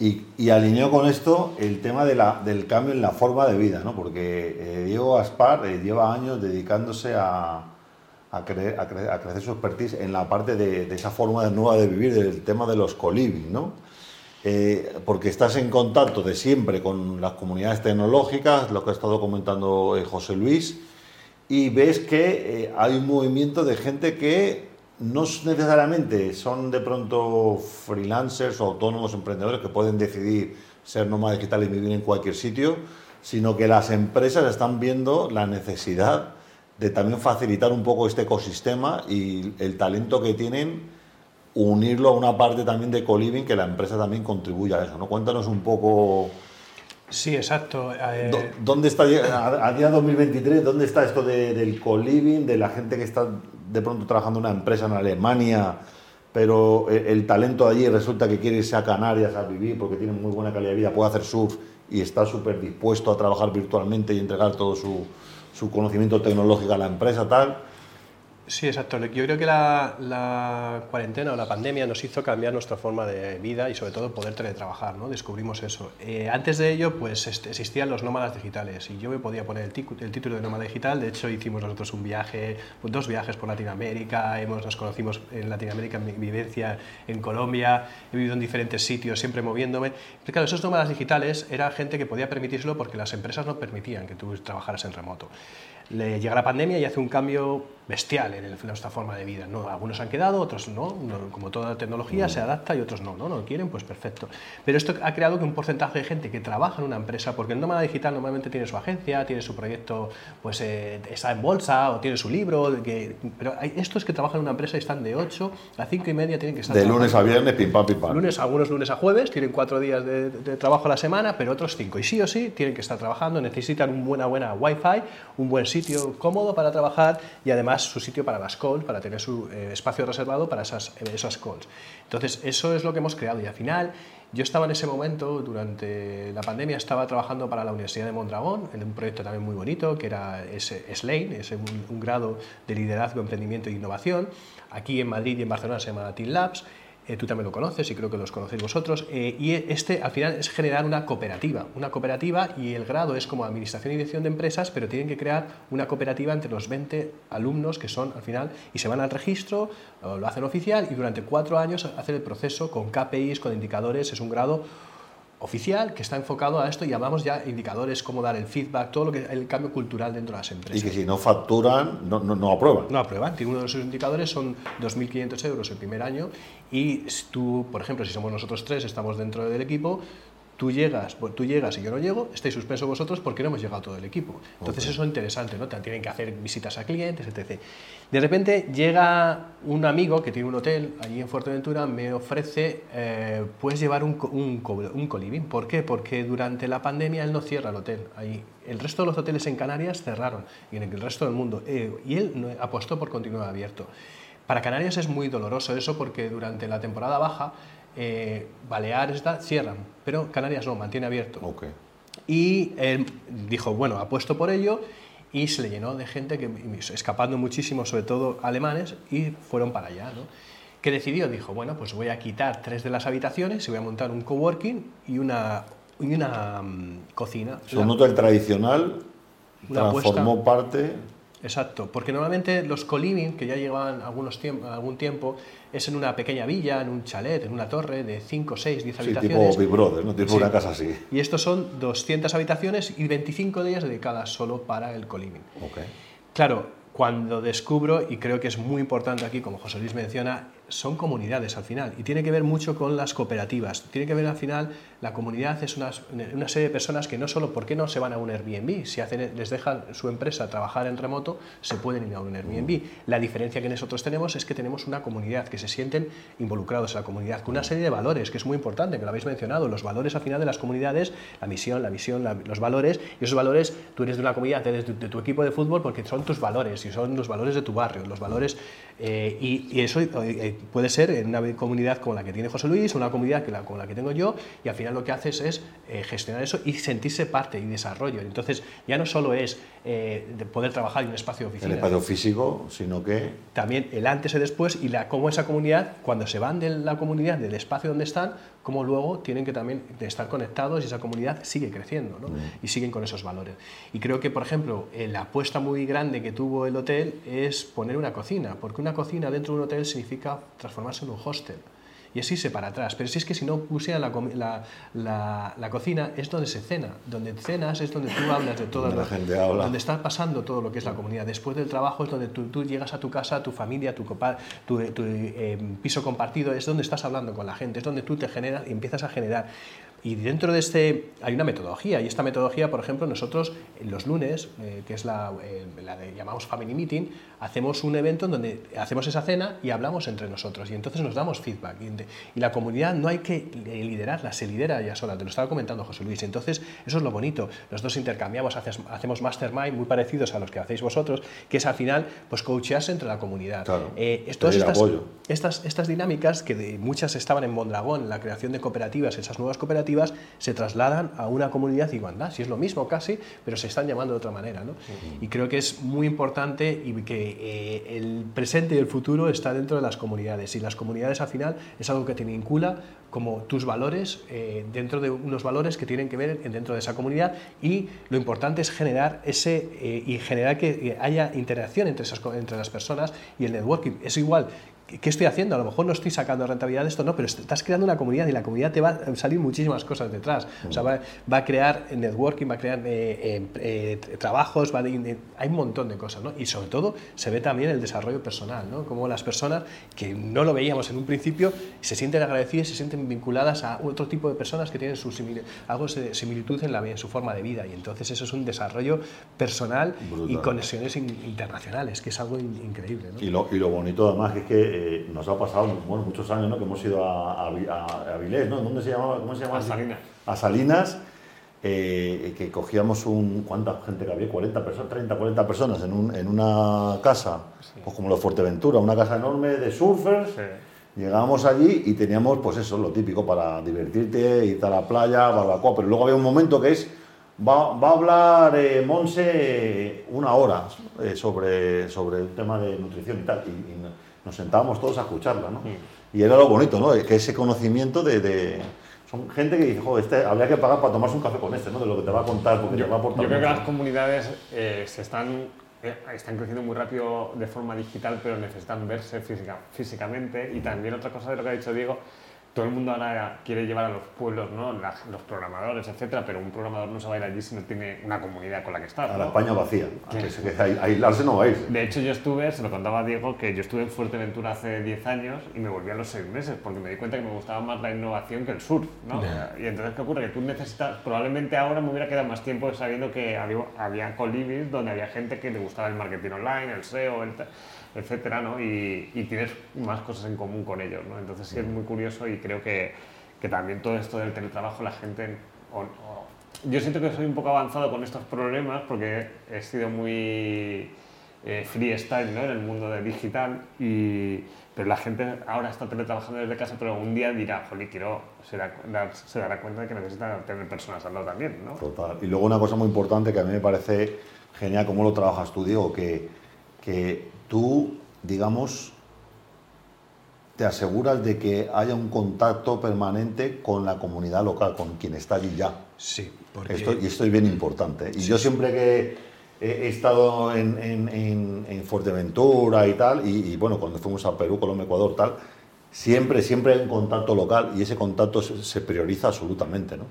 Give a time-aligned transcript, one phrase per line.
[0.00, 3.58] Y, y alineó con esto el tema de la, del cambio en la forma de
[3.58, 3.96] vida, ¿no?
[3.96, 7.64] porque eh, Diego Aspar eh, lleva años dedicándose a, a,
[8.30, 8.42] a a
[9.20, 12.66] crecer su expertise en la parte de, de esa forma nueva de vivir, del tema
[12.66, 13.72] de los coliving, ¿no?
[14.44, 19.20] Eh, porque estás en contacto de siempre con las comunidades tecnológicas, lo que ha estado
[19.20, 20.78] comentando eh, José Luis,
[21.48, 24.67] y ves que eh, hay un movimiento de gente que
[25.00, 31.68] no necesariamente son de pronto freelancers o autónomos emprendedores que pueden decidir ser nómadas digitales
[31.68, 32.76] y vivir en cualquier sitio,
[33.22, 36.30] sino que las empresas están viendo la necesidad
[36.78, 40.82] de también facilitar un poco este ecosistema y el talento que tienen,
[41.54, 44.96] unirlo a una parte también de co-living que la empresa también contribuya a eso.
[44.98, 45.06] ¿no?
[45.06, 46.30] Cuéntanos un poco
[47.10, 47.92] Sí, exacto.
[47.92, 52.56] eh, dó- dónde está a, a día 2023, dónde está esto de- del co-living, de
[52.58, 53.28] la gente que está
[53.70, 55.76] de pronto trabajando en una empresa en Alemania,
[56.32, 60.12] pero el, talento de allí resulta que quiere irse a Canarias a vivir porque tiene
[60.12, 61.56] muy buena calidad de vida, puede hacer surf
[61.90, 65.06] y está súper dispuesto a trabajar virtualmente y entregar todo su,
[65.54, 67.58] su conocimiento tecnológico a la empresa, tal.
[68.50, 68.98] Sí, exacto.
[69.04, 73.38] Yo creo que la, la cuarentena o la pandemia nos hizo cambiar nuestra forma de
[73.40, 75.10] vida y sobre todo poder teletrabajar, ¿no?
[75.10, 75.92] Descubrimos eso.
[76.00, 79.64] Eh, antes de ello, pues est- existían los nómadas digitales y yo me podía poner
[79.64, 80.98] el, el título de nómada digital.
[80.98, 85.50] De hecho, hicimos nosotros un viaje, pues, dos viajes por Latinoamérica, hemos, nos conocimos en
[85.50, 89.90] Latinoamérica, en mi vivencia en Colombia, he vivido en diferentes sitios, siempre moviéndome.
[90.24, 94.06] Pero claro, esos nómadas digitales era gente que podía permitírselo porque las empresas no permitían
[94.06, 95.28] que tú trabajaras en remoto.
[95.90, 99.24] Le llega la pandemia y hace un cambio bestial en, el- en nuestra forma de
[99.24, 99.46] vida.
[99.46, 99.70] ¿no?
[99.70, 100.94] Algunos han quedado, otros no.
[101.02, 104.28] no, como toda tecnología se adapta y otros no, no, no quieren, pues perfecto.
[104.66, 107.54] Pero esto ha creado que un porcentaje de gente que trabaja en una empresa, porque
[107.54, 110.10] el nómada digital normalmente tiene su agencia, tiene su proyecto,
[110.42, 114.36] pues eh, está en bolsa o tiene su libro, que, pero hay estos que trabajan
[114.40, 116.84] en una empresa y están de 8 a 5 y media, tienen que estar De
[116.84, 118.12] lunes a viernes, pim pam, pim pam.
[118.14, 121.52] Lunes, algunos lunes a jueves, tienen cuatro días de, de trabajo a la semana, pero
[121.52, 121.98] otros cinco.
[121.98, 125.02] Y sí o sí tienen que estar trabajando, necesitan una buena, buena wifi,
[125.38, 125.77] un buen sitio
[126.18, 130.06] cómodo para trabajar y además su sitio para las calls, para tener su eh, espacio
[130.06, 131.68] reservado para esas, eh, esas calls.
[132.04, 133.92] Entonces, eso es lo que hemos creado y al final...
[134.30, 138.68] Yo estaba en ese momento, durante la pandemia, estaba trabajando para la Universidad de Mondragón,
[138.74, 143.22] en un proyecto también muy bonito, que era SLANE, ese un, un grado de liderazgo,
[143.22, 144.28] emprendimiento e innovación.
[144.70, 146.64] Aquí en Madrid y en Barcelona se llama Team Labs.
[147.08, 149.06] Eh, tú también lo conoces y creo que los conocéis vosotros.
[149.10, 151.66] Eh, y este al final es generar una cooperativa.
[151.74, 155.16] Una cooperativa y el grado es como administración y dirección de empresas, pero tienen que
[155.16, 159.08] crear una cooperativa entre los 20 alumnos que son al final y se van al
[159.08, 159.70] registro,
[160.02, 164.12] lo hacen oficial y durante cuatro años hacen el proceso con KPIs, con indicadores.
[164.12, 164.64] Es un grado
[165.40, 169.06] oficial que está enfocado a esto y hablamos ya indicadores, cómo dar el feedback, todo
[169.06, 170.82] lo que el cambio cultural dentro de las empresas.
[170.82, 172.86] Y que si no facturan, no, no, no aprueban.
[172.90, 173.36] No aprueban.
[173.36, 176.30] Tiene uno de sus indicadores son 2.500 euros el primer año
[176.70, 180.00] y tú, por ejemplo, si somos nosotros tres, estamos dentro del equipo,
[180.58, 183.80] tú llegas, tú llegas y yo no llego, estáis suspenso vosotros porque no hemos llegado
[183.80, 184.40] todo el equipo.
[184.58, 185.68] Entonces eso es interesante, ¿no?
[185.68, 187.60] Te- Tienen que hacer visitas a clientes, etc.
[188.10, 193.44] De repente llega un amigo que tiene un hotel allí en Fuerteventura, me ofrece, eh,
[193.60, 195.44] puedes llevar un, un, co- un coliving.
[195.44, 195.82] ¿Por qué?
[195.82, 198.00] Porque durante la pandemia él no cierra el hotel.
[198.16, 198.42] Ahí.
[198.66, 201.62] El resto de los hoteles en Canarias cerraron y en el resto del mundo.
[201.66, 203.86] Eh, y él apostó por continuar abierto.
[204.48, 207.52] Para Canarias es muy doloroso eso porque durante la temporada baja
[208.00, 211.40] eh, Baleares tal, cierran, pero Canarias no, mantiene abierto.
[212.28, 213.06] Y él
[213.48, 214.80] dijo, bueno, apuesto por ello
[215.32, 216.48] y se le llenó de gente que
[216.78, 220.12] escapando muchísimo, sobre todo alemanes, y fueron para allá.
[220.14, 220.22] ¿no?
[220.80, 221.26] ¿Qué decidió?
[221.26, 224.20] Dijo, bueno, pues voy a quitar tres de las habitaciones y voy a montar un
[224.20, 225.64] coworking y una,
[225.98, 227.58] y una mm, cocina.
[227.66, 229.02] Su hotel tradicional
[229.72, 230.92] transformó parte.
[231.42, 235.36] Exacto, porque normalmente los co-living, que ya llevan algunos tiemp- algún tiempo,
[235.72, 238.96] es en una pequeña villa, en un chalet, en una torre de 5, 6, 10
[238.96, 239.50] Sí, habitaciones.
[239.50, 240.14] tipo Big Brother, ¿no?
[240.14, 240.36] Tipo Sí.
[240.36, 240.96] una casa así.
[241.12, 245.42] Y estos son 200 habitaciones y 25 de ellas dedicadas solo para el co-living.
[245.62, 245.78] Ok.
[246.34, 250.96] Claro, cuando descubro, y creo que es muy importante aquí, como José Luis menciona, son
[250.96, 253.82] comunidades al final y tiene que ver mucho con las cooperativas.
[253.92, 254.70] Tiene que ver al final,
[255.00, 255.90] la comunidad es una,
[256.34, 258.84] una serie de personas que no solo, ¿por qué no se van a un Airbnb?
[258.84, 262.82] Si hacen, les dejan su empresa trabajar en remoto, se pueden ir a un Airbnb.
[263.06, 266.08] La diferencia que nosotros tenemos es que tenemos una comunidad, que se sienten
[266.40, 269.10] involucrados en la comunidad, con una serie de valores, que es muy importante, que lo
[269.10, 272.58] habéis mencionado, los valores al final de las comunidades, la misión, la visión, la- los
[272.58, 275.80] valores, y esos valores, tú eres de una comunidad, eres de, tu equipo de fútbol
[275.80, 278.56] porque son tus valores y son los valores de tu barrio, los valores,
[278.98, 282.96] eh, y, eso eh, puede ser en una comunidad como la que tiene José Luis,
[282.96, 284.34] una comunidad que la, como la que tengo yo,
[284.64, 288.20] y al final lo que haces es eh, gestionar eso y sentirse parte y desarrollo.
[288.20, 291.72] Entonces, ya no solo es eh, poder trabajar en un espacio de oficina.
[291.72, 293.30] El espacio físico, sino que...
[293.52, 296.98] También el antes y después y la, cómo esa comunidad, cuando se van de la
[296.98, 301.42] comunidad, del espacio donde están, cómo luego tienen que también estar conectados y esa comunidad
[301.42, 302.28] sigue creciendo ¿no?
[302.28, 302.36] Mm.
[302.62, 303.54] y siguen con esos valores.
[303.94, 307.64] Y creo que, por ejemplo, eh, la apuesta muy grande que tuvo el hotel es
[307.64, 311.56] poner una cocina, porque una cocina dentro de un hotel significa transformarse en un hostel
[312.14, 312.94] y así se para atrás.
[312.94, 314.64] Pero si es que si no pusieran la,
[314.94, 316.88] la, la, cocina, es donde se cena.
[317.06, 318.94] Donde cenas es donde tú hablas de todo.
[318.94, 319.64] la gente habla.
[319.64, 321.26] Donde está pasando todo lo que es la comunidad.
[321.26, 324.04] Después del trabajo es donde tú, tú llegas a tu casa, tu familia, tu,
[324.66, 328.16] tu, tu eh, piso compartido, es donde estás hablando con la gente, es donde tú
[328.16, 329.48] te generas y empiezas a generar.
[330.02, 333.52] Y dentro de este hay una metodología, y esta metodología, por ejemplo, nosotros
[333.84, 337.10] los lunes, eh, que es la, eh, la de, llamamos Family Meeting,
[337.40, 341.14] hacemos un evento en donde hacemos esa cena y hablamos entre nosotros, y entonces nos
[341.14, 341.76] damos feedback.
[341.80, 345.84] Y, la comunidad no hay que liderarla, se lidera ya sola, te lo estaba comentando
[345.84, 346.22] José Luis.
[346.22, 347.48] Entonces, eso es lo bonito.
[347.70, 352.06] Nosotros intercambiamos, hacemos mastermind muy parecidos a los que hacéis vosotros, que es al final,
[352.28, 353.64] pues coachearse entre la comunidad.
[353.64, 354.56] Claro, eh, estas,
[355.28, 359.58] estas, estas, dinámicas, que de, muchas estaban en Mondragón, la creación de cooperativas, esas nuevas
[359.58, 359.87] cooperativas,
[360.38, 363.86] se trasladan a una comunidad y anda, si es lo mismo casi, pero se están
[363.86, 364.64] llamando de otra manera.
[364.64, 364.74] ¿no?
[365.20, 369.52] Y creo que es muy importante y que eh, el presente y el futuro está
[369.54, 373.42] dentro de las comunidades y las comunidades al final es algo que te vincula como
[373.44, 377.34] tus valores eh, dentro de unos valores que tienen que ver dentro de esa comunidad
[377.62, 382.56] y lo importante es generar ese eh, y generar que haya interacción entre, esas, entre
[382.56, 383.92] las personas y el networking.
[384.02, 384.48] Es igual
[385.00, 385.54] ¿qué estoy haciendo?
[385.54, 388.26] A lo mejor no estoy sacando rentabilidad de esto, no, pero estás creando una comunidad
[388.26, 390.46] y la comunidad te va a salir muchísimas cosas detrás.
[390.68, 391.00] O sea, va,
[391.30, 395.96] a crear networking, va a crear eh, eh, eh, trabajos, va hay un montón de
[395.96, 396.32] cosas, ¿no?
[396.38, 398.84] Y sobre todo se ve también el desarrollo personal, ¿no?
[398.84, 399.64] Como las personas
[399.94, 404.06] que no lo veíamos en un principio se sienten agradecidas, se sienten vinculadas a otro
[404.08, 405.12] tipo de personas que tienen su
[405.66, 408.44] algo de similitud en, la, en su forma de vida y entonces eso es un
[408.44, 409.00] desarrollo
[409.36, 409.94] personal
[410.28, 413.10] y conexiones internacionales, que es algo increíble.
[413.12, 413.20] ¿no?
[413.20, 414.77] Y, lo, y lo bonito además es que
[415.12, 416.58] nos ha pasado bueno, muchos años ¿no?
[416.58, 418.60] que hemos ido a, a, Avilés, ¿no?
[418.60, 419.18] ¿Dónde se llamaba?
[419.18, 419.58] ¿Cómo se llama?
[419.58, 419.98] A Salinas.
[420.26, 420.98] A Salinas,
[421.62, 423.44] eh, que cogíamos un...
[423.46, 424.28] ¿Cuánta gente que había?
[424.28, 427.38] 40 personas, 30, 40 personas en, un, en una casa,
[427.82, 430.30] pues como de Fuerteventura, una casa enorme de surfers.
[430.96, 435.76] Llegábamos allí y teníamos, pues eso, lo típico para divertirte, ir a la playa, barbacoa,
[435.76, 436.88] pero luego había un momento que es
[437.40, 440.64] Va, va, a hablar eh, Monse una hora
[441.00, 443.44] eh, sobre, sobre el tema de nutrición y tal.
[443.46, 443.76] Y, y,
[444.28, 445.62] nos sentábamos todos a escucharla, ¿no?
[446.12, 446.92] Y era lo bonito, ¿no?
[446.92, 448.60] Que ese conocimiento de,
[449.10, 451.70] son gente que dice, joder, este, habría que pagar para tomarse un café con este,
[451.70, 451.78] ¿no?
[451.78, 453.22] De lo que te va a contar, porque yo, te va a aportar.
[453.22, 455.48] Yo creo que las comunidades eh, se están,
[455.82, 460.52] eh, están creciendo muy rápido de forma digital, pero necesitan verse física, físicamente.
[460.54, 461.98] Y también otra cosa de lo que ha dicho Diego,
[462.54, 464.72] todo el mundo ahora quiere llevar a los pueblos, ¿no?
[464.72, 468.00] los programadores, etcétera, pero un programador no se va a ir allí si no tiene
[468.04, 469.10] una comunidad con la que estar.
[469.10, 471.56] A la España vacía, a aislarse no va a ir.
[471.68, 474.82] De hecho, yo estuve, se lo contaba a Diego, que yo estuve en Fuerteventura hace
[474.82, 477.30] 10 años y me volví a los 6 meses porque me di cuenta que me
[477.30, 479.22] gustaba más la innovación que el surf, ¿no?
[479.58, 480.22] Y entonces, ¿qué ocurre?
[480.22, 484.70] Que tú necesitas, probablemente ahora me hubiera quedado más tiempo sabiendo que había, había colibis
[484.70, 487.34] donde había gente que le gustaba el marketing online, el SEO, el
[487.94, 488.60] etcétera, ¿no?
[488.60, 491.18] Y, tienes más cosas en común con ellos, ¿no?
[491.18, 492.94] Entonces sí es muy curioso y creo que,
[493.40, 495.36] que también todo esto del teletrabajo la gente...
[496.64, 500.90] yo siento que soy un poco avanzado con estos problemas porque he sido muy
[501.44, 502.40] eh, freestyle ¿no?
[502.40, 504.44] en el mundo de digital y
[504.78, 508.56] pero la gente ahora está teletrabajando desde casa, pero un día dirá, jolí, quiero, se,
[509.26, 511.72] se dará cuenta de que necesita tener personas al lado también, ¿no?
[511.72, 512.16] Total.
[512.22, 514.20] Y luego una cosa muy importante que a mí me parece
[514.54, 516.28] genial cómo lo trabajas tú, Diego, que,
[516.80, 518.92] que tú, digamos,
[520.58, 525.36] te aseguras de que haya un contacto permanente con la comunidad local, con quien está
[525.36, 525.72] allí ya.
[525.96, 526.74] Sí, porque...
[526.74, 528.10] Esto, y esto es bien importante.
[528.12, 529.16] Y yo siempre que
[529.60, 535.14] he, estado en, en, Fuerteventura y tal, y, bueno, cuando fuimos a Perú, Colombia, Ecuador,
[535.14, 535.36] tal,
[535.92, 540.06] siempre, siempre hay un contacto local y ese contacto se, se prioriza absolutamente, ¿no?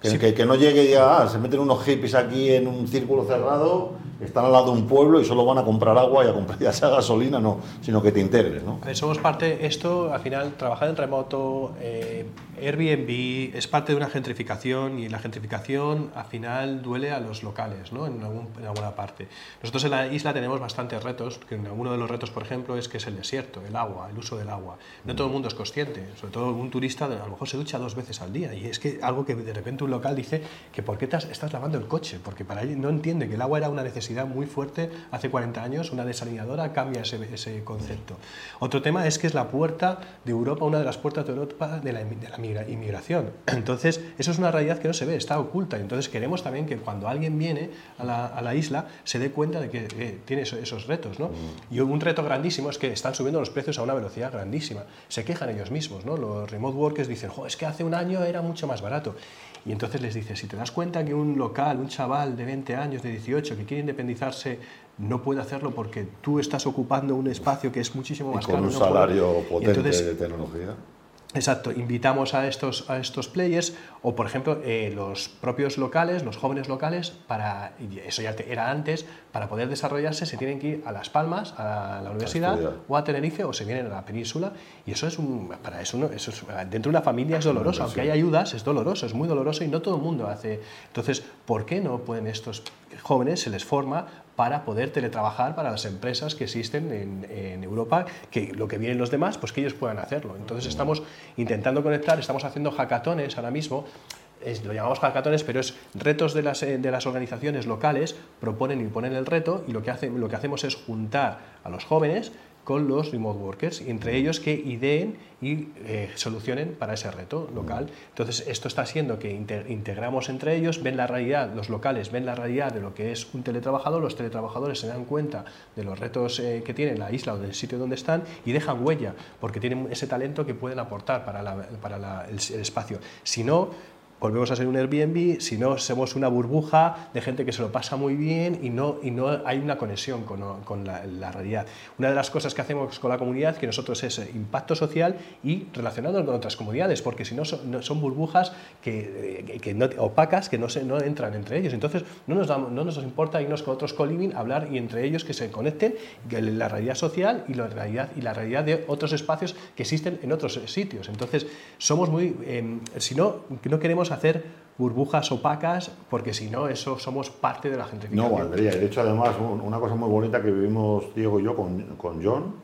[0.00, 3.24] Que, que, no llegue y diga, ah, se meten unos hippies aquí en un círculo
[3.24, 6.32] cerrado, están al lado de un pueblo y solo van a comprar agua y a
[6.32, 8.62] comprar ya sea gasolina, no, sino que te integres.
[8.62, 8.80] ¿no?
[8.94, 12.26] somos parte, esto al final, trabajar en remoto, eh,
[12.60, 17.92] Airbnb es parte de una gentrificación y la gentrificación al final duele a los locales
[17.92, 18.06] ¿no?
[18.06, 19.28] en, en, alguna parte.
[19.62, 22.88] Nosotros en la isla tenemos bastantes retos, que uno de los retos, por ejemplo, es
[22.88, 24.76] que es el desierto, el agua, el uso del agua.
[25.04, 27.78] No todo el mundo es consciente, sobre todo un turista a lo mejor se ducha
[27.78, 30.82] dos veces al día y es que algo que de repente un local dice que
[30.82, 32.18] ¿por qué estás lavando el coche?
[32.22, 35.62] Porque para él no entiende que el agua era una necesidad muy fuerte hace 40
[35.62, 38.16] años, una desalinadora cambia ese, ese concepto.
[38.60, 41.78] Otro tema es que es la puerta de Europa, una de las puertas de Europa
[41.78, 43.30] de la, de la inmigración.
[43.46, 45.76] Entonces, eso es una realidad que no se ve, está oculta.
[45.76, 49.60] Entonces, queremos también que cuando alguien viene a la, a la isla se dé cuenta
[49.60, 51.18] de que eh, tiene esos, retos.
[51.18, 51.30] ¿no?
[51.70, 54.84] Y un reto grandísimo es que están subiendo los precios a una velocidad grandísima.
[55.08, 56.16] Se quejan ellos mismos, ¿no?
[56.16, 59.14] los remote workers dicen, es que hace un año era mucho más barato.
[59.66, 62.76] Y entonces les dice, si te das cuenta que un local, un chaval de 20
[62.76, 64.58] años, de 18, que quiere independizarse,
[64.98, 68.64] no puede hacerlo porque tú estás ocupando un espacio que es muchísimo más y con
[68.64, 70.74] un salario potente de tecnología.
[71.34, 76.36] Exacto, invitamos a estos, a estos players o, por ejemplo, eh, los propios locales, los
[76.36, 77.72] jóvenes locales, para,
[78.06, 82.00] eso ya era antes, para poder desarrollarse se tienen que ir a Las Palmas, a
[82.04, 84.52] la universidad, o a Tenerife, o se vienen a la península,
[84.86, 87.82] y eso es un, para eso, no, eso es, dentro de una familia es doloroso,
[87.82, 90.60] aunque hay ayudas, es doloroso, es muy doloroso y no todo el mundo hace.
[90.86, 92.62] Entonces, ¿por qué no pueden estos
[93.02, 98.52] jóvenes, se les forma para poder teletrabajar para las empresas que existen en, Europa, que
[98.52, 100.36] lo que vienen los demás, pues que ellos puedan hacerlo.
[100.36, 101.02] Entonces estamos
[101.36, 103.86] intentando conectar, estamos haciendo hackatones ahora mismo,
[104.64, 108.84] lo llamamos hackatones, pero es retos de las, eh, de las organizaciones locales, proponen y
[108.84, 112.32] ponen el reto y lo que, lo que hacemos es juntar a los jóvenes
[112.64, 117.50] con los remote workers, y entre ellos que ideen y eh, solucionen para ese reto
[117.54, 117.90] local.
[118.08, 122.34] Entonces, esto está haciendo que integramos entre ellos, ven la realidad, los locales ven la
[122.34, 125.44] realidad de lo que es un teletrabajador, los teletrabajadores se dan cuenta
[125.76, 128.84] de los retos eh, que tiene la isla o del sitio donde están y dejan
[128.84, 131.42] huella, porque tienen ese talento que pueden aportar para,
[131.82, 132.98] para el, el espacio.
[133.22, 133.70] Si no,
[134.24, 137.70] volvemos a ser un Airbnb, si no somos una burbuja de gente que se lo
[137.70, 141.66] pasa muy bien y no, y no hay una conexión con, con la, realidad.
[141.98, 145.66] Una de las cosas que hacemos con la comunidad que nosotros es impacto social y
[145.74, 150.56] relacionado con otras comunidades, porque si no son, son burbujas que, que no, opacas que
[150.56, 151.74] no, se, no entran entre ellos.
[151.74, 155.34] Entonces no nos, no nos importa irnos con otros co-living, hablar y entre ellos que
[155.34, 155.96] se conecten
[156.30, 160.32] la realidad social y la realidad, y la realidad de otros espacios que existen en
[160.32, 161.10] otros sitios.
[161.10, 166.98] Entonces somos muy, em, si no, no queremos hacer burbujas opacas, porque si no, eso
[166.98, 168.32] somos parte de la gentrificación.
[168.32, 168.72] No valdría.
[168.72, 172.54] De hecho, además, una cosa muy bonita que vivimos Diego y yo con, con John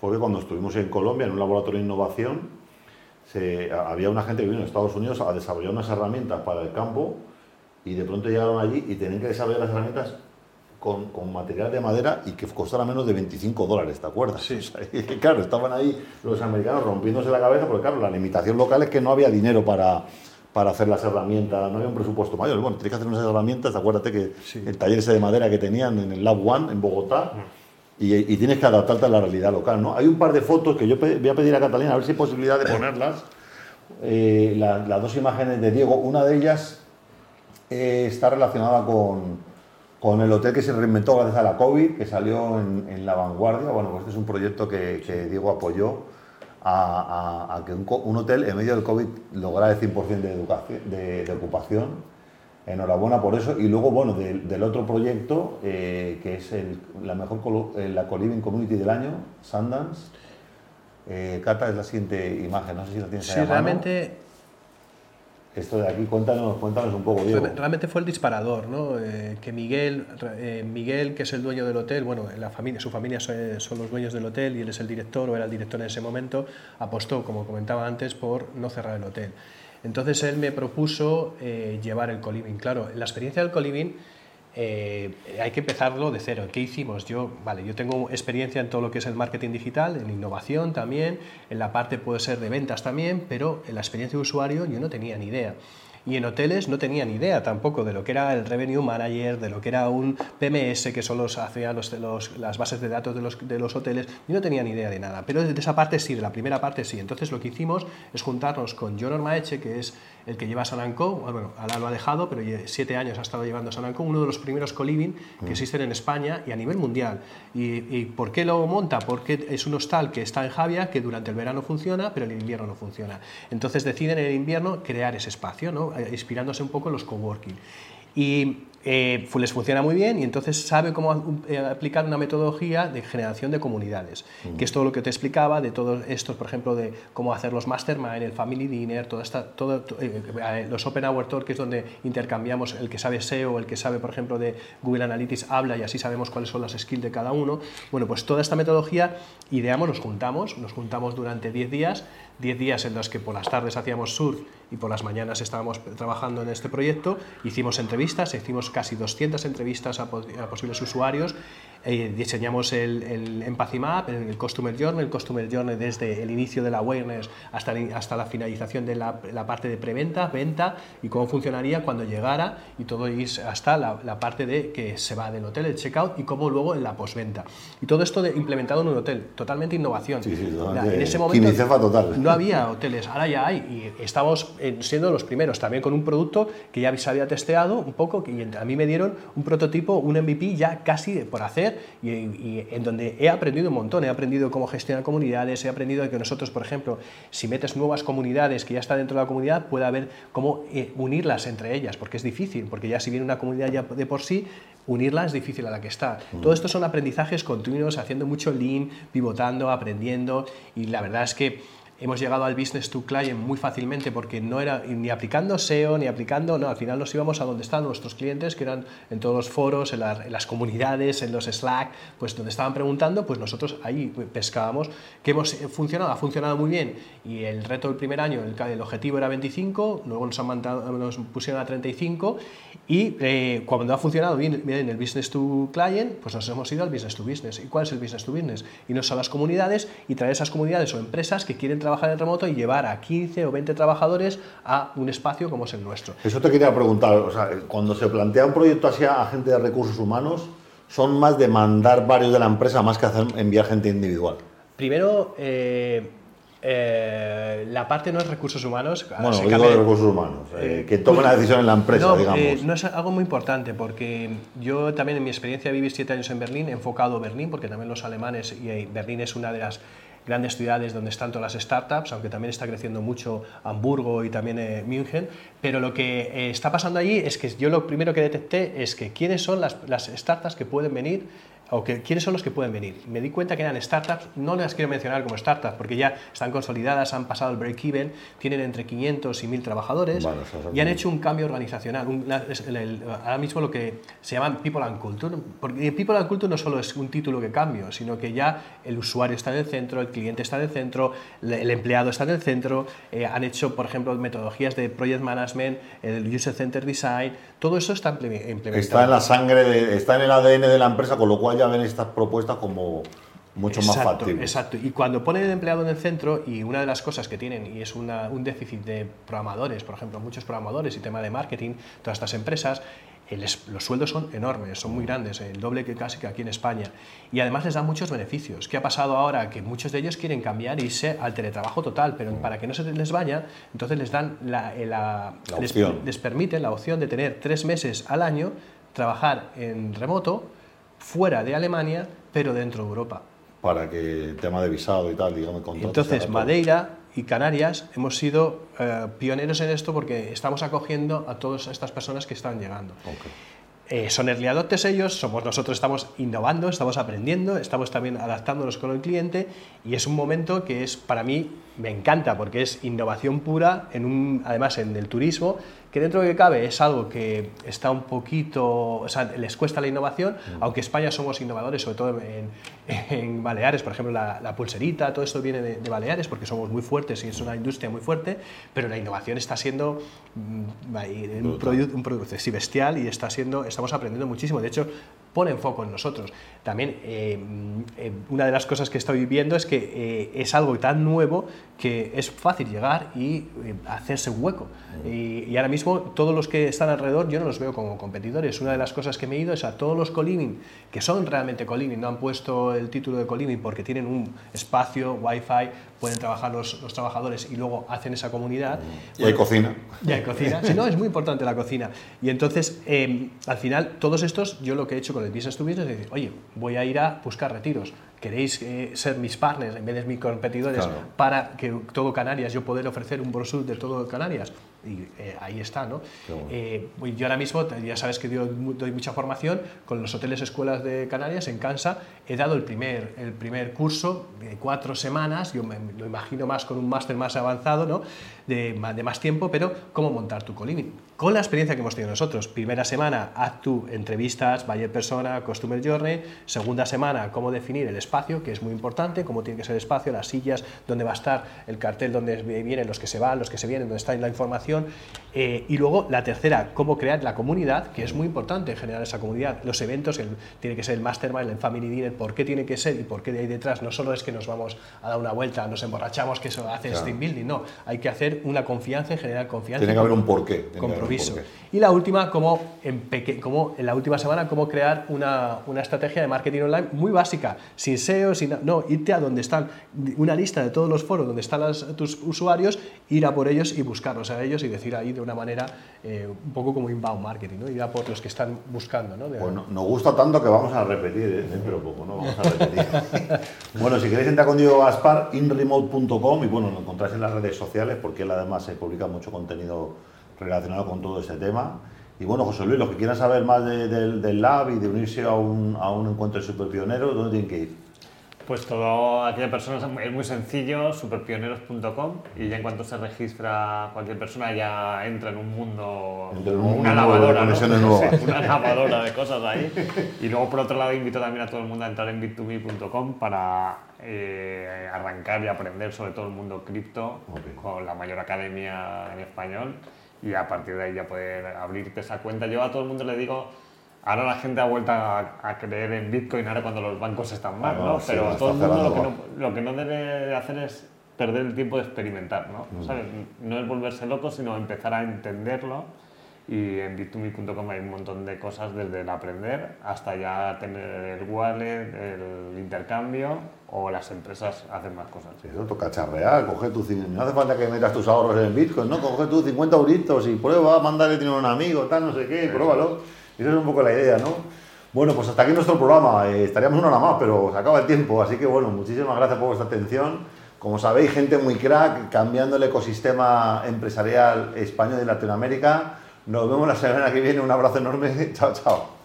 [0.00, 2.66] fue que cuando estuvimos en Colombia en un laboratorio de innovación,
[3.32, 6.72] se, había una gente que vino en Estados Unidos a desarrollar unas herramientas para el
[6.72, 7.16] campo
[7.84, 10.14] y de pronto llegaron allí y tenían que desarrollar las herramientas
[10.78, 14.42] con, con, material de madera y que costara menos de 25 dólares, ¿te acuerdas?
[14.42, 14.60] Sí.
[15.20, 19.00] claro, estaban ahí los americanos rompiéndose la cabeza porque, claro, la limitación local es que
[19.00, 20.04] no había dinero para,
[20.56, 22.58] para hacer las herramientas, no había un presupuesto mayor.
[22.60, 24.32] Bueno, tienes que hacer unas herramientas, acuérdate que
[24.66, 27.32] el taller ese de madera que tenían en el Lab One en Bogotá,
[27.98, 29.82] y, tienes que adaptarte a la realidad local.
[29.82, 29.94] ¿no?
[29.94, 32.12] Hay un par de fotos que yo voy a pedir a Catalina a ver si
[32.12, 33.22] hay posibilidad de ponerlas.
[34.02, 36.80] Eh, las dos imágenes de Diego, una de ellas
[37.68, 39.36] eh, está relacionada con,
[40.00, 43.68] con, el hotel que se reinventó gracias a la COVID, que salió en, la vanguardia.
[43.68, 46.15] Bueno, pues este es un proyecto que, que Diego apoyó
[46.68, 52.16] a, que un, hotel en medio del COVID lograra el 100% de, educación, de, ocupación.
[52.66, 53.56] Enhorabuena por eso.
[53.56, 56.52] Y luego, bueno, del otro proyecto, eh, que es
[57.04, 57.38] la mejor
[57.76, 59.10] eh, la co Community del año,
[59.42, 60.10] Sundance.
[61.08, 63.42] Eh, Cata es la siguiente imagen, no sé si la tienes ahí.
[63.42, 64.16] Sí, realmente
[65.56, 67.22] esto de aquí, cuéntanos, cuéntanos un poco.
[67.56, 68.98] Realmente fue el disparador, ¿no?
[68.98, 72.90] Eh, que Miguel, eh, Miguel, que es el dueño del hotel, bueno, la familia, su
[72.90, 75.80] familia son, los dueños del hotel y él es el director o era el director
[75.80, 76.46] en ese momento,
[76.78, 79.32] apostó, como comentaba antes, por no cerrar el hotel.
[79.82, 82.58] Entonces él me propuso eh, llevar el coliving.
[82.58, 83.96] Claro, la experiencia del coliving
[84.56, 86.48] eh, hay que empezarlo de cero.
[86.50, 87.04] ¿Qué hicimos?
[87.04, 90.72] Yo, vale, yo tengo experiencia en todo lo que es el marketing digital, en innovación
[90.72, 91.20] también,
[91.50, 94.80] en la parte puede ser de ventas también, pero en la experiencia de usuario yo
[94.80, 95.54] no tenía ni idea.
[96.06, 99.40] Y en hoteles no tenía ni idea tampoco de lo que era el Revenue Manager,
[99.40, 101.92] de lo que era un PMS, que son los, hacía los,
[102.38, 104.06] las bases de datos de los, de los hoteles.
[104.28, 105.24] Yo no tenía ni idea de nada.
[105.26, 107.00] Pero de esa parte sí, de la primera parte sí.
[107.00, 109.94] Entonces lo que hicimos es juntarnos con John Ormaeche, que es
[110.26, 113.70] el que lleva Sananco, bueno, ahora lo ha dejado, pero siete años ha estado llevando
[113.70, 115.50] Sananco, uno de los primeros co-living que mm.
[115.50, 117.20] existen en España y a nivel mundial.
[117.54, 118.98] ¿Y, por qué lo monta?
[118.98, 122.32] Porque es un hostal que está en Javia, que durante el verano funciona, pero en
[122.32, 123.20] el invierno no funciona.
[123.50, 125.96] Entonces deciden en el invierno crear ese espacio, ¿no?
[125.96, 127.56] Eh, inspirándose un poco en los coworking.
[128.16, 133.02] Y eh, les funciona muy bien y entonces sabe cómo eh, aplicar una metodología de
[133.02, 134.24] generación de comunidades,
[134.56, 137.52] que es todo lo que te explicaba de todos estos, por ejemplo, de cómo hacer
[137.52, 141.58] los mastermind, el family dinner, toda esta, todo, eh, los open hour talk, que es
[141.58, 145.76] donde intercambiamos el que sabe SEO, el que sabe, por ejemplo, de Google Analytics, habla
[145.76, 147.58] y así sabemos cuáles son las skills de cada uno.
[147.90, 149.16] Bueno, pues toda esta metodología
[149.50, 152.04] ideamos, nos juntamos, nos juntamos durante 10 días
[152.38, 154.40] 10 días en los que por las tardes hacíamos surf
[154.70, 157.18] y por las mañanas estábamos trabajando en este proyecto.
[157.44, 161.34] Hicimos entrevistas, hicimos casi 200 entrevistas a, posibles usuarios.
[161.88, 166.64] Eh, diseñamos el, el, Empathy Map, el Customer Journey, el Customer Journey desde el inicio
[166.64, 171.08] de la awareness hasta, hasta la finalización de la, la parte de preventa, venta y
[171.08, 173.06] cómo funcionaría cuando llegara y todo
[173.46, 176.74] hasta la, la, parte de que se va del hotel, el checkout y cómo luego
[176.74, 177.44] en la postventa.
[177.80, 180.24] Y todo esto implementado en un hotel, totalmente innovación.
[180.24, 182.20] Sí, sí, en ese momento total.
[182.20, 186.48] no había hoteles, ahora ya hay y estamos siendo los primeros, también con un producto
[186.72, 190.18] que ya se había testeado un poco, y a mí me dieron un prototipo, un
[190.18, 194.66] MVP ya casi por hacer, y, en donde he aprendido un montón, he aprendido cómo
[194.66, 196.98] gestionar comunidades, he aprendido que nosotros, por ejemplo,
[197.30, 200.92] si metes nuevas comunidades que ya está dentro de la comunidad, puede haber cómo eh,
[200.96, 204.22] unirlas entre ellas, porque es difícil, porque ya si viene una comunidad ya de por
[204.22, 204.46] sí,
[204.86, 206.18] unirla es difícil a la que está.
[206.32, 206.40] Mm.
[206.40, 211.60] Todo esto son aprendizajes continuos, haciendo mucho lean, pivotando, aprendiendo, y la verdad es que
[212.00, 216.06] hemos llegado al business to client muy fácilmente porque no era ni aplicando SEO ni
[216.06, 219.34] aplicando, no, al final nos íbamos a donde están nuestros clientes, que eran en todos
[219.34, 224.12] los foros, en, las comunidades, en los Slack, pues donde estaban preguntando, pues nosotros ahí
[224.32, 224.90] pescábamos.
[225.22, 226.10] que hemos funcionado?
[226.10, 230.02] Ha funcionado muy bien y el reto del primer año, el, el objetivo era 25,
[230.06, 232.38] luego nos, han mandado, nos pusieron a 35
[232.88, 236.84] y eh, cuando ha funcionado bien, bien el business to client, pues nos hemos ido
[236.84, 237.58] al business to business.
[237.58, 238.64] ¿Y cuál es el business to business?
[238.88, 242.48] Irnos a las comunidades y traer esas comunidades o empresas que quieren trabajar en remoto
[242.48, 246.14] y llevar a 15 o 20 trabajadores a un espacio como es el nuestro.
[246.24, 249.58] Eso te quería preguntar, o sea, cuando se plantea un proyecto así a gente de
[249.58, 250.48] recursos humanos,
[250.88, 254.36] ¿son más de mandar varios de la empresa más que hacer enviar gente individual?
[254.76, 256.10] Primero, eh,
[256.60, 259.06] eh, la parte no es recursos humanos.
[259.20, 262.64] Bueno, digo de recursos humanos, eh, que tomen la decisión en la empresa, no, digamos.
[262.64, 266.40] no es algo muy importante, porque yo también en mi experiencia vivir siete años en
[266.40, 269.80] Berlín, enfocado Berlín, porque también los alemanes, y Berlín es una de las
[270.26, 274.58] grandes ciudades donde están todas las startups, aunque también está creciendo mucho Hamburgo y también
[274.58, 275.28] eh, München,
[275.60, 278.94] pero lo que eh, está pasando allí es que yo lo primero que detecté es
[278.94, 281.26] que quiénes son las, las startups que pueden venir
[281.70, 283.02] o que, quiénes son los que pueden venir.
[283.08, 286.50] Me di cuenta que eran startups, no las quiero mencionar como startups porque ya están
[286.50, 290.26] consolidadas, han pasado el break-even, tienen entre 500 y 1000 trabajadores
[290.72, 292.06] y han hecho un cambio organizacional.
[293.24, 296.78] ahora mismo lo que se llaman People and Culture, porque People and Culture no solo
[296.78, 300.08] es un título que cambio, sino que ya el usuario está en el centro, el
[300.08, 303.86] cliente está en el centro, el empleado está en el centro, eh, han hecho, por
[303.86, 308.76] ejemplo, metodologías de project management, el user center design, todo eso está implementado.
[308.76, 311.66] Está en la sangre, está en el ADN de la empresa, con lo cual ya
[311.66, 313.02] ven estas propuestas como
[313.56, 314.40] mucho más factibles.
[314.40, 317.38] Exacto, y cuando ponen el empleado en el centro, y una de las cosas que
[317.38, 321.74] tienen, y es un déficit de programadores, por ejemplo, muchos programadores y tema de marketing,
[322.02, 322.82] todas estas empresas,
[323.68, 326.92] los sueldos son enormes, son muy grandes, el doble que casi que aquí en España.
[327.32, 328.68] Y además les dan muchos beneficios.
[328.68, 329.50] ¿Qué ha pasado ahora?
[329.50, 332.74] Que muchos de ellos quieren cambiar e irse al teletrabajo total, pero para que no
[332.74, 334.88] se les vaya, entonces les dan la, eh,
[335.60, 338.52] les, les permiten la opción de tener tres meses al año,
[338.92, 340.44] trabajar en remoto,
[341.06, 343.22] fuera de Alemania, pero dentro de Europa.
[343.60, 348.66] Para que el tema de visado y tal, digamos, Entonces, Madeira y Canarias hemos sido
[348.78, 352.94] eh, pioneros en esto porque estamos acogiendo a todas estas personas que están llegando.
[353.88, 358.90] Eh, son early adopters ellos, somos nosotros, estamos innovando, estamos aprendiendo, estamos también adaptándonos con
[358.90, 359.46] el cliente
[359.84, 364.04] y es un momento que es para mí me encanta porque es innovación pura, en
[364.04, 365.58] un, además en el turismo,
[365.90, 369.80] que dentro de que cabe es algo que está un poquito, o sea, les cuesta
[369.80, 370.62] la innovación, mm.
[370.62, 372.50] aunque España somos innovadores, sobre todo en,
[373.10, 377.24] en Baleares, por ejemplo, la, pulserita, todo esto viene de, Baleares porque somos muy fuertes
[377.24, 378.38] y es una industria muy fuerte,
[378.74, 380.02] pero la innovación está siendo
[380.34, 384.60] mm, un, producto, un producto bestial y está siendo, estamos aprendiendo muchísimo.
[384.60, 384.86] De hecho,
[385.36, 386.32] ponen foco en nosotros.
[386.62, 387.38] También eh,
[387.98, 391.44] eh, una de las cosas que estoy viendo es que eh, es algo tan nuevo
[391.76, 393.44] que es fácil llegar y
[393.86, 394.66] hacerse un hueco.
[395.04, 395.12] Mm.
[395.12, 398.62] Y, ahora mismo todos los que están alrededor yo no los veo como competidores.
[398.62, 400.58] Una de las cosas que me he ido es a todos los co-living,
[400.90, 405.18] que son realmente co-living, no han puesto el título de co-living porque tienen un espacio,
[405.20, 405.68] wifi,
[406.00, 408.80] pueden trabajar los, los, trabajadores y luego hacen esa comunidad.
[409.18, 409.74] Y hay cocina.
[410.06, 410.62] Y hay cocina.
[410.62, 411.90] Sí, no, es muy importante la cocina.
[412.22, 415.56] Y entonces, em, al final, todos estos, yo lo que he hecho con el Business
[415.56, 417.92] to Business es decir, oye, voy a ir a buscar retiros.
[418.20, 422.64] ¿Queréis eh, ser mis partners en vez de mis competidores para que todo Canarias, yo
[422.64, 424.52] poder ofrecer un brochure de todo Canarias?
[424.86, 426.00] y eh, ahí está, ¿no?
[426.50, 428.48] Eh, pues yo ahora mismo, ya sabes que doy,
[428.78, 433.14] doy, mucha formación con los hoteles escuelas de Canarias en Cansa, he dado el primer,
[433.18, 437.36] el primer curso de cuatro semanas, yo me lo imagino más con un máster más
[437.36, 438.02] avanzado, ¿no?
[438.46, 440.92] De, de, más tiempo, pero cómo montar tu coliving.
[441.16, 445.80] Con la experiencia que hemos tenido nosotros, primera semana, haz tu entrevistas, Buyer Persona, Customer
[445.84, 449.72] Journey, segunda semana, cómo definir el espacio, que es muy importante, cómo tiene que ser
[449.72, 453.18] el espacio, las sillas, dónde va a estar el cartel, dónde vienen los que se
[453.18, 454.86] van, los que se vienen, dónde está la información,
[455.34, 459.18] eh, y luego la tercera, cómo crear la comunidad, que es muy importante generar esa
[459.18, 460.28] comunidad, los eventos, el,
[460.60, 463.22] tiene que ser el mastermind, el family dinner, por qué tiene que ser y por
[463.22, 465.82] qué de ahí detrás, no solo es que nos vamos a dar una vuelta, nos
[465.82, 467.06] emborrachamos, que eso hace claro.
[467.06, 469.80] building, no, hay que hacer una confianza y generar confianza.
[469.80, 470.68] Tiene que haber un porqué.
[470.78, 471.32] Compromiso.
[471.32, 471.66] Un porqué.
[471.72, 473.08] Y la última, como en,
[473.40, 477.56] como en la última semana, cómo crear una, una, estrategia de marketing online muy básica,
[477.74, 479.68] sin SEO, sin, no, irte a donde están,
[480.16, 482.78] una lista de todos los foros donde están las, tus usuarios,
[483.08, 485.66] ir a por ellos y buscarlos a ellos y decir ahí de una manera
[486.02, 487.70] eh, un poco como inbound marketing, ¿no?
[487.70, 489.16] ir a por los que están buscando.
[489.16, 489.28] ¿no?
[489.28, 491.60] De, bueno, nos gusta tanto que vamos a repetir, ¿eh?
[491.64, 492.16] pero poco, ¿no?
[492.18, 492.84] Vamos a repetir.
[493.80, 497.56] bueno, si queréis entrar con Diego Gaspar, inremote.com y bueno, lo encontráis en las redes
[497.56, 499.94] sociales porque él además se publica mucho contenido
[500.38, 501.80] relacionado con todo este tema.
[502.18, 504.88] Y bueno, José Luis, los que quieran saber más de, de, del lab y de
[504.88, 507.85] unirse a un, a un encuentro de superpioneros, ¿dónde tienen que ir?
[508.46, 514.18] Pues todo aquella persona es muy sencillo, superpioneros.com y ya en cuanto se registra cualquier
[514.18, 517.40] persona ya entra en un mundo, un una lavadora, de ¿no?
[517.40, 518.22] conexiones nuevas.
[518.22, 519.72] una lavadora de cosas ahí.
[520.20, 523.14] Y luego por otro lado invito también a todo el mundo a entrar en bit2me.com
[523.14, 527.22] para eh, arrancar y aprender sobre todo el mundo cripto
[527.60, 529.74] con la mayor academia en español
[530.22, 532.46] y a partir de ahí ya poder abrirte esa cuenta.
[532.46, 533.50] Yo a todo el mundo le digo,
[534.06, 537.60] ahora la gente ha vuelto a, a creer en Bitcoin ahora cuando los bancos están
[537.60, 537.84] mal, ¿no?
[537.86, 539.12] no, sí, Pero todo el mundo lo que, no,
[539.48, 540.88] lo que no debe de hacer es
[541.18, 542.66] perder el tiempo de experimentar, ¿no?
[542.78, 542.84] Mm.
[542.84, 543.04] ¿Sabes?
[543.42, 545.84] No es volverse loco, sino empezar a entenderlo.
[546.48, 551.28] Y en bit2me.com hay un montón de cosas desde el aprender hasta ya tener el
[551.28, 553.38] wallet, el intercambio
[553.72, 555.32] o las empresas hacen más cosas.
[555.42, 558.54] Sí, Eso toca charrear, coge tu, cin- no hace falta que metas tus ahorros en
[558.54, 558.98] Bitcoin, ¿no?
[559.00, 562.48] Coge tus 50 euritos y prueba, mándale dinero a un amigo, tal, no sé qué,
[562.54, 563.00] pruébalo.
[563.38, 564.36] Esa es un poco la idea, ¿no?
[564.92, 566.26] Bueno, pues hasta aquí nuestro programa.
[566.28, 568.22] Eh, estaríamos una hora más, pero se acaba el tiempo.
[568.22, 570.20] Así que bueno, muchísimas gracias por vuestra atención.
[570.58, 575.98] Como sabéis, gente muy crack, cambiando el ecosistema empresarial español y Latinoamérica.
[576.24, 577.40] Nos vemos la semana que viene.
[577.40, 578.32] Un abrazo enorme.
[578.34, 578.95] Chao, chao.